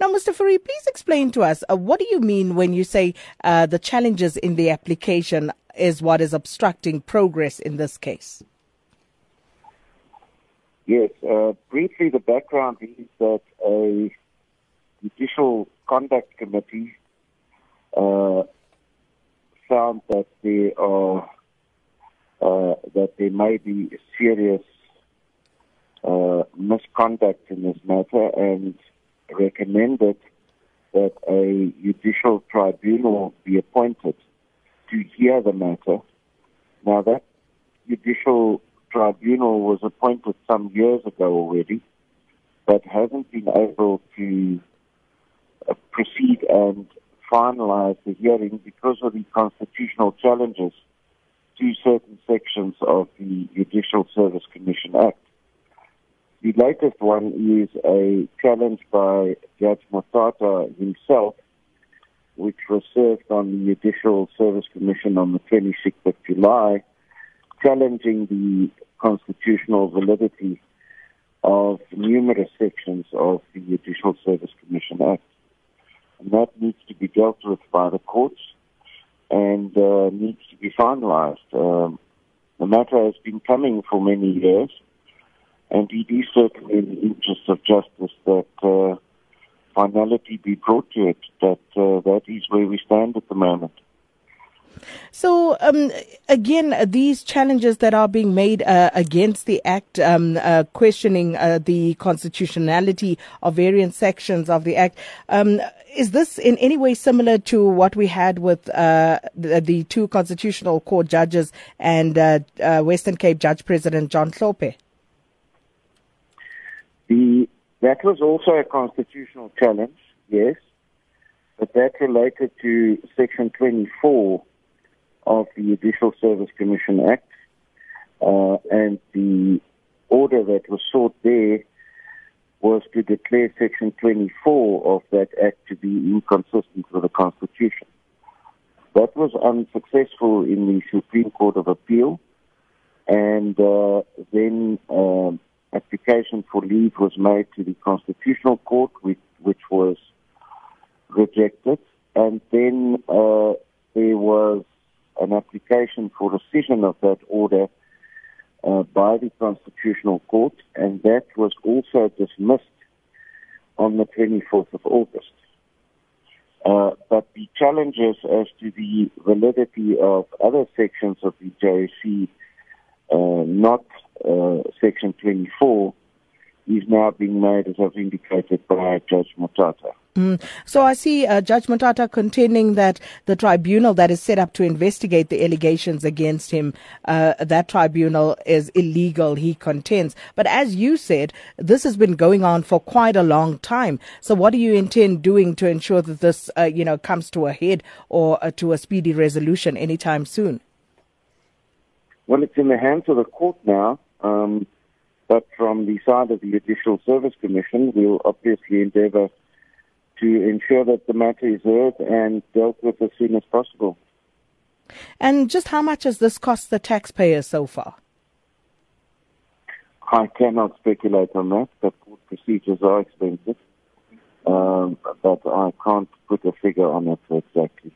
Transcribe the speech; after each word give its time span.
Now, 0.00 0.08
Mr. 0.08 0.32
Fourie, 0.32 0.58
please 0.58 0.86
explain 0.86 1.30
to 1.32 1.42
us 1.42 1.64
uh, 1.68 1.76
what 1.76 1.98
do 1.98 2.06
you 2.10 2.20
mean 2.20 2.54
when 2.54 2.72
you 2.72 2.84
say 2.84 3.14
uh, 3.42 3.66
the 3.66 3.78
challenges 3.78 4.36
in 4.36 4.54
the 4.54 4.70
application 4.70 5.52
is 5.76 6.02
what 6.02 6.20
is 6.20 6.32
obstructing 6.32 7.00
progress 7.00 7.58
in 7.58 7.76
this 7.76 7.98
case? 7.98 8.42
Yes, 10.86 11.10
uh, 11.28 11.52
briefly, 11.68 12.08
the 12.08 12.20
background 12.20 12.78
is 12.80 13.06
that 13.18 13.40
a 13.66 14.10
judicial 15.02 15.68
conduct 15.86 16.36
committee 16.38 16.94
uh, 17.96 18.44
found 19.68 20.00
that 20.08 20.26
there 20.42 20.72
are 20.80 21.28
uh, 22.40 22.74
that 22.94 23.14
there 23.18 23.30
may 23.30 23.56
be 23.58 23.90
serious 24.16 24.62
uh, 26.04 26.44
misconduct 26.56 27.50
in 27.50 27.62
this 27.62 27.76
matter 27.84 28.30
and 28.36 28.74
recommended 29.38 30.16
that 30.92 31.12
a 31.28 31.72
judicial 31.82 32.42
tribunal 32.50 33.34
be 33.44 33.58
appointed 33.58 34.14
to 34.90 35.04
hear 35.16 35.42
the 35.42 35.52
matter. 35.52 35.98
Now 36.84 37.02
that 37.02 37.22
judicial 37.88 38.62
tribunal 38.90 39.60
was 39.60 39.80
appointed 39.82 40.34
some 40.46 40.70
years 40.74 41.02
ago 41.04 41.26
already, 41.26 41.82
but 42.66 42.84
hasn't 42.84 43.30
been 43.30 43.48
able 43.48 44.00
to 44.16 44.60
uh, 45.68 45.74
proceed 45.90 46.44
and 46.48 46.86
finalize 47.30 47.96
the 48.06 48.14
hearing 48.14 48.58
because 48.64 48.96
of 49.02 49.12
the 49.12 49.24
constitutional 49.34 50.12
challenges 50.12 50.72
to 51.58 51.74
certain 51.84 52.18
sections 52.26 52.74
of 52.80 53.08
the 53.18 53.48
Judicial 53.54 54.06
Service 54.14 54.44
Commission 54.52 54.94
Act. 54.96 55.18
The 56.40 56.52
latest 56.56 57.00
one 57.00 57.32
is 57.34 57.80
a 57.84 58.28
challenge 58.40 58.80
by 58.92 59.34
Judge 59.58 59.80
Motata 59.92 60.72
himself, 60.78 61.34
which 62.36 62.58
was 62.70 62.84
served 62.94 63.28
on 63.28 63.50
the 63.50 63.74
Judicial 63.74 64.28
Service 64.38 64.66
Commission 64.72 65.18
on 65.18 65.32
the 65.32 65.40
26th 65.50 65.94
of 66.06 66.14
July, 66.24 66.84
challenging 67.60 68.26
the 68.26 68.70
constitutional 69.00 69.88
validity 69.88 70.60
of 71.42 71.80
numerous 71.96 72.50
sections 72.56 73.06
of 73.12 73.42
the 73.52 73.60
Judicial 73.60 74.14
Service 74.24 74.50
Commission 74.64 75.02
Act. 75.02 75.22
And 76.20 76.30
that 76.30 76.50
needs 76.60 76.78
to 76.86 76.94
be 76.94 77.08
dealt 77.08 77.38
with 77.44 77.60
by 77.72 77.90
the 77.90 77.98
courts 77.98 78.40
and 79.28 79.76
uh, 79.76 80.10
needs 80.12 80.40
to 80.50 80.56
be 80.56 80.70
finalized. 80.70 81.38
Um, 81.52 81.98
the 82.60 82.66
matter 82.66 83.06
has 83.06 83.14
been 83.24 83.40
coming 83.40 83.82
for 83.90 84.00
many 84.00 84.30
years, 84.30 84.70
and 85.78 85.90
it 85.92 86.12
is 86.12 86.26
certainly 86.34 86.78
in 86.78 86.86
the 86.86 87.00
interest 87.02 87.42
of 87.48 87.62
justice 87.62 88.14
that 88.24 88.46
uh, 88.62 88.96
finality 89.74 90.36
be 90.42 90.56
brought 90.56 90.90
to 90.90 91.08
it. 91.08 91.18
That 91.40 91.60
uh, 91.76 92.00
that 92.00 92.22
is 92.26 92.42
where 92.48 92.66
we 92.66 92.80
stand 92.84 93.16
at 93.16 93.28
the 93.28 93.36
moment. 93.36 93.72
So, 95.10 95.56
um, 95.60 95.90
again, 96.28 96.74
these 96.86 97.24
challenges 97.24 97.78
that 97.78 97.94
are 97.94 98.06
being 98.06 98.32
made 98.34 98.62
uh, 98.62 98.90
against 98.94 99.46
the 99.46 99.60
Act, 99.64 99.98
um, 99.98 100.36
uh, 100.36 100.64
questioning 100.72 101.36
uh, 101.36 101.58
the 101.64 101.94
constitutionality 101.94 103.18
of 103.42 103.54
various 103.54 103.96
sections 103.96 104.48
of 104.48 104.62
the 104.62 104.76
Act, 104.76 104.96
um, 105.28 105.60
is 105.96 106.12
this 106.12 106.38
in 106.38 106.56
any 106.58 106.76
way 106.76 106.94
similar 106.94 107.38
to 107.38 107.64
what 107.64 107.96
we 107.96 108.06
had 108.06 108.38
with 108.38 108.68
uh, 108.70 109.18
the, 109.34 109.60
the, 109.60 109.82
two 109.84 110.06
Constitutional 110.08 110.80
Court 110.80 111.08
judges 111.08 111.52
and 111.80 112.16
Western 112.86 113.16
Cape 113.16 113.38
Judge 113.38 113.64
President 113.64 114.12
John 114.12 114.30
Hlophe? 114.30 114.76
The, 117.08 117.48
that 117.80 118.04
was 118.04 118.20
also 118.20 118.52
a 118.52 118.64
constitutional 118.64 119.52
challenge, 119.58 119.96
yes, 120.28 120.56
but 121.58 121.72
that 121.72 121.92
related 122.00 122.50
to 122.62 122.98
Section 123.16 123.50
24 123.50 124.42
of 125.26 125.46
the 125.56 125.62
Judicial 125.62 126.12
Service 126.20 126.50
Commission 126.56 127.00
Act, 127.08 127.28
uh, 128.20 128.56
and 128.70 128.98
the 129.12 129.60
order 130.08 130.42
that 130.44 130.68
was 130.68 130.80
sought 130.90 131.14
there 131.22 131.60
was 132.60 132.82
to 132.92 133.02
declare 133.02 133.52
Section 133.58 133.92
24 134.00 134.86
of 134.86 135.02
that 135.10 135.28
Act 135.42 135.58
to 135.68 135.76
be 135.76 135.88
inconsistent 135.88 136.86
with 136.90 137.02
the 137.02 137.08
Constitution. 137.08 137.86
That 138.94 139.16
was 139.16 139.30
unsuccessful 139.34 140.44
in 140.44 140.66
the 140.66 140.82
Supreme 140.90 141.30
Court 141.30 141.56
of 141.56 141.68
Appeal, 141.68 142.20
and 143.06 143.58
uh, 143.60 144.02
then 144.32 144.78
uh, 144.90 145.30
application 145.72 146.44
for 146.50 146.62
leave 146.62 146.92
was 146.98 147.16
made 147.16 147.46
to 147.56 147.64
the 147.64 147.74
Constitutional 147.84 148.58
Court, 148.58 148.90
which, 149.02 149.18
which 149.40 149.60
was 149.70 149.96
rejected, 151.08 151.78
and 152.14 152.40
then 152.50 153.02
uh, 153.08 153.52
there 153.94 154.16
was 154.16 154.64
an 155.20 155.32
application 155.32 156.10
for 156.16 156.30
rescission 156.30 156.84
of 156.84 156.96
that 157.00 157.18
order 157.28 157.66
uh, 158.64 158.82
by 158.82 159.18
the 159.18 159.30
Constitutional 159.38 160.20
Court, 160.20 160.54
and 160.74 161.02
that 161.02 161.26
was 161.36 161.52
also 161.62 162.10
dismissed 162.18 162.64
on 163.78 163.96
the 163.96 164.04
24th 164.04 164.72
of 164.72 164.80
August. 164.84 165.32
Uh, 166.64 166.90
but 167.08 167.26
the 167.34 167.48
challenges 167.56 168.16
as 168.24 168.46
to 168.60 168.70
the 168.72 169.10
validity 169.24 169.96
of 170.00 170.26
other 170.44 170.66
sections 170.76 171.16
of 171.22 171.34
the 171.40 171.50
JSC, 171.62 172.28
uh, 173.10 173.44
not 173.46 173.84
uh, 174.24 174.62
Section 174.80 175.12
24, 175.14 175.94
is 176.68 176.84
now 176.86 177.10
being 177.12 177.40
made, 177.40 177.66
as 177.66 177.76
I've 177.78 177.96
indicated, 177.96 178.66
by 178.68 179.00
Judge 179.08 179.28
Motata. 179.38 179.92
Mm. 180.18 180.42
So 180.64 180.82
I 180.82 180.94
see 180.94 181.26
uh, 181.26 181.40
Judge 181.40 181.66
Motata 181.66 182.10
contending 182.10 182.74
that 182.74 182.98
the 183.26 183.36
tribunal 183.36 183.94
that 183.94 184.10
is 184.10 184.20
set 184.20 184.38
up 184.38 184.52
to 184.54 184.64
investigate 184.64 185.28
the 185.28 185.44
allegations 185.44 186.04
against 186.04 186.50
him, 186.50 186.74
uh, 187.04 187.34
that 187.38 187.68
tribunal 187.68 188.36
is 188.44 188.68
illegal, 188.70 189.36
he 189.36 189.54
contends. 189.54 190.16
But 190.34 190.46
as 190.46 190.74
you 190.74 190.96
said, 190.96 191.32
this 191.56 191.84
has 191.84 191.96
been 191.96 192.16
going 192.16 192.42
on 192.42 192.64
for 192.64 192.80
quite 192.80 193.16
a 193.16 193.22
long 193.22 193.60
time. 193.60 194.00
So 194.20 194.34
what 194.34 194.50
do 194.50 194.58
you 194.58 194.74
intend 194.74 195.22
doing 195.22 195.54
to 195.56 195.68
ensure 195.68 196.02
that 196.02 196.20
this, 196.20 196.50
uh, 196.58 196.64
you 196.64 196.84
know, 196.84 196.98
comes 196.98 197.30
to 197.30 197.46
a 197.46 197.52
head 197.52 197.82
or 198.08 198.42
uh, 198.44 198.50
to 198.56 198.72
a 198.72 198.78
speedy 198.78 199.12
resolution 199.12 199.76
anytime 199.76 200.26
soon? 200.26 200.60
Well, 202.26 202.42
it's 202.42 202.58
in 202.58 202.68
the 202.68 202.76
hands 202.76 203.04
of 203.06 203.16
the 203.16 203.24
court 203.24 203.56
now. 203.64 204.00
Um, 204.20 204.66
but 205.28 205.46
from 205.56 205.86
the 205.86 205.98
side 206.06 206.30
of 206.30 206.40
the 206.40 206.50
Judicial 206.50 207.00
Service 207.04 207.34
Commission, 207.40 207.92
we'll 207.94 208.20
obviously 208.24 208.80
endeavor 208.80 209.28
to 210.20 210.48
ensure 210.48 210.84
that 210.84 211.06
the 211.06 211.12
matter 211.12 211.46
is 211.46 211.62
heard 211.62 211.94
and 212.00 212.42
dealt 212.54 212.76
with 212.82 213.00
as 213.00 213.10
soon 213.18 213.36
as 213.36 213.42
possible. 213.52 213.96
And 215.20 215.50
just 215.50 215.68
how 215.68 215.82
much 215.82 216.04
has 216.04 216.18
this 216.18 216.38
cost 216.38 216.70
the 216.70 216.78
taxpayer 216.78 217.42
so 217.42 217.66
far? 217.66 217.96
I 220.10 220.26
cannot 220.26 220.76
speculate 220.78 221.30
on 221.34 221.50
that, 221.50 221.68
but 221.80 221.98
court 222.00 222.20
procedures 222.26 222.78
are 222.82 223.00
expensive. 223.00 223.56
Um, 224.46 224.96
but 225.22 225.42
I 225.46 225.72
can't 225.84 226.08
put 226.26 226.44
a 226.46 226.52
figure 226.52 226.90
on 226.90 227.08
it 227.08 227.18
exactly. 227.30 227.92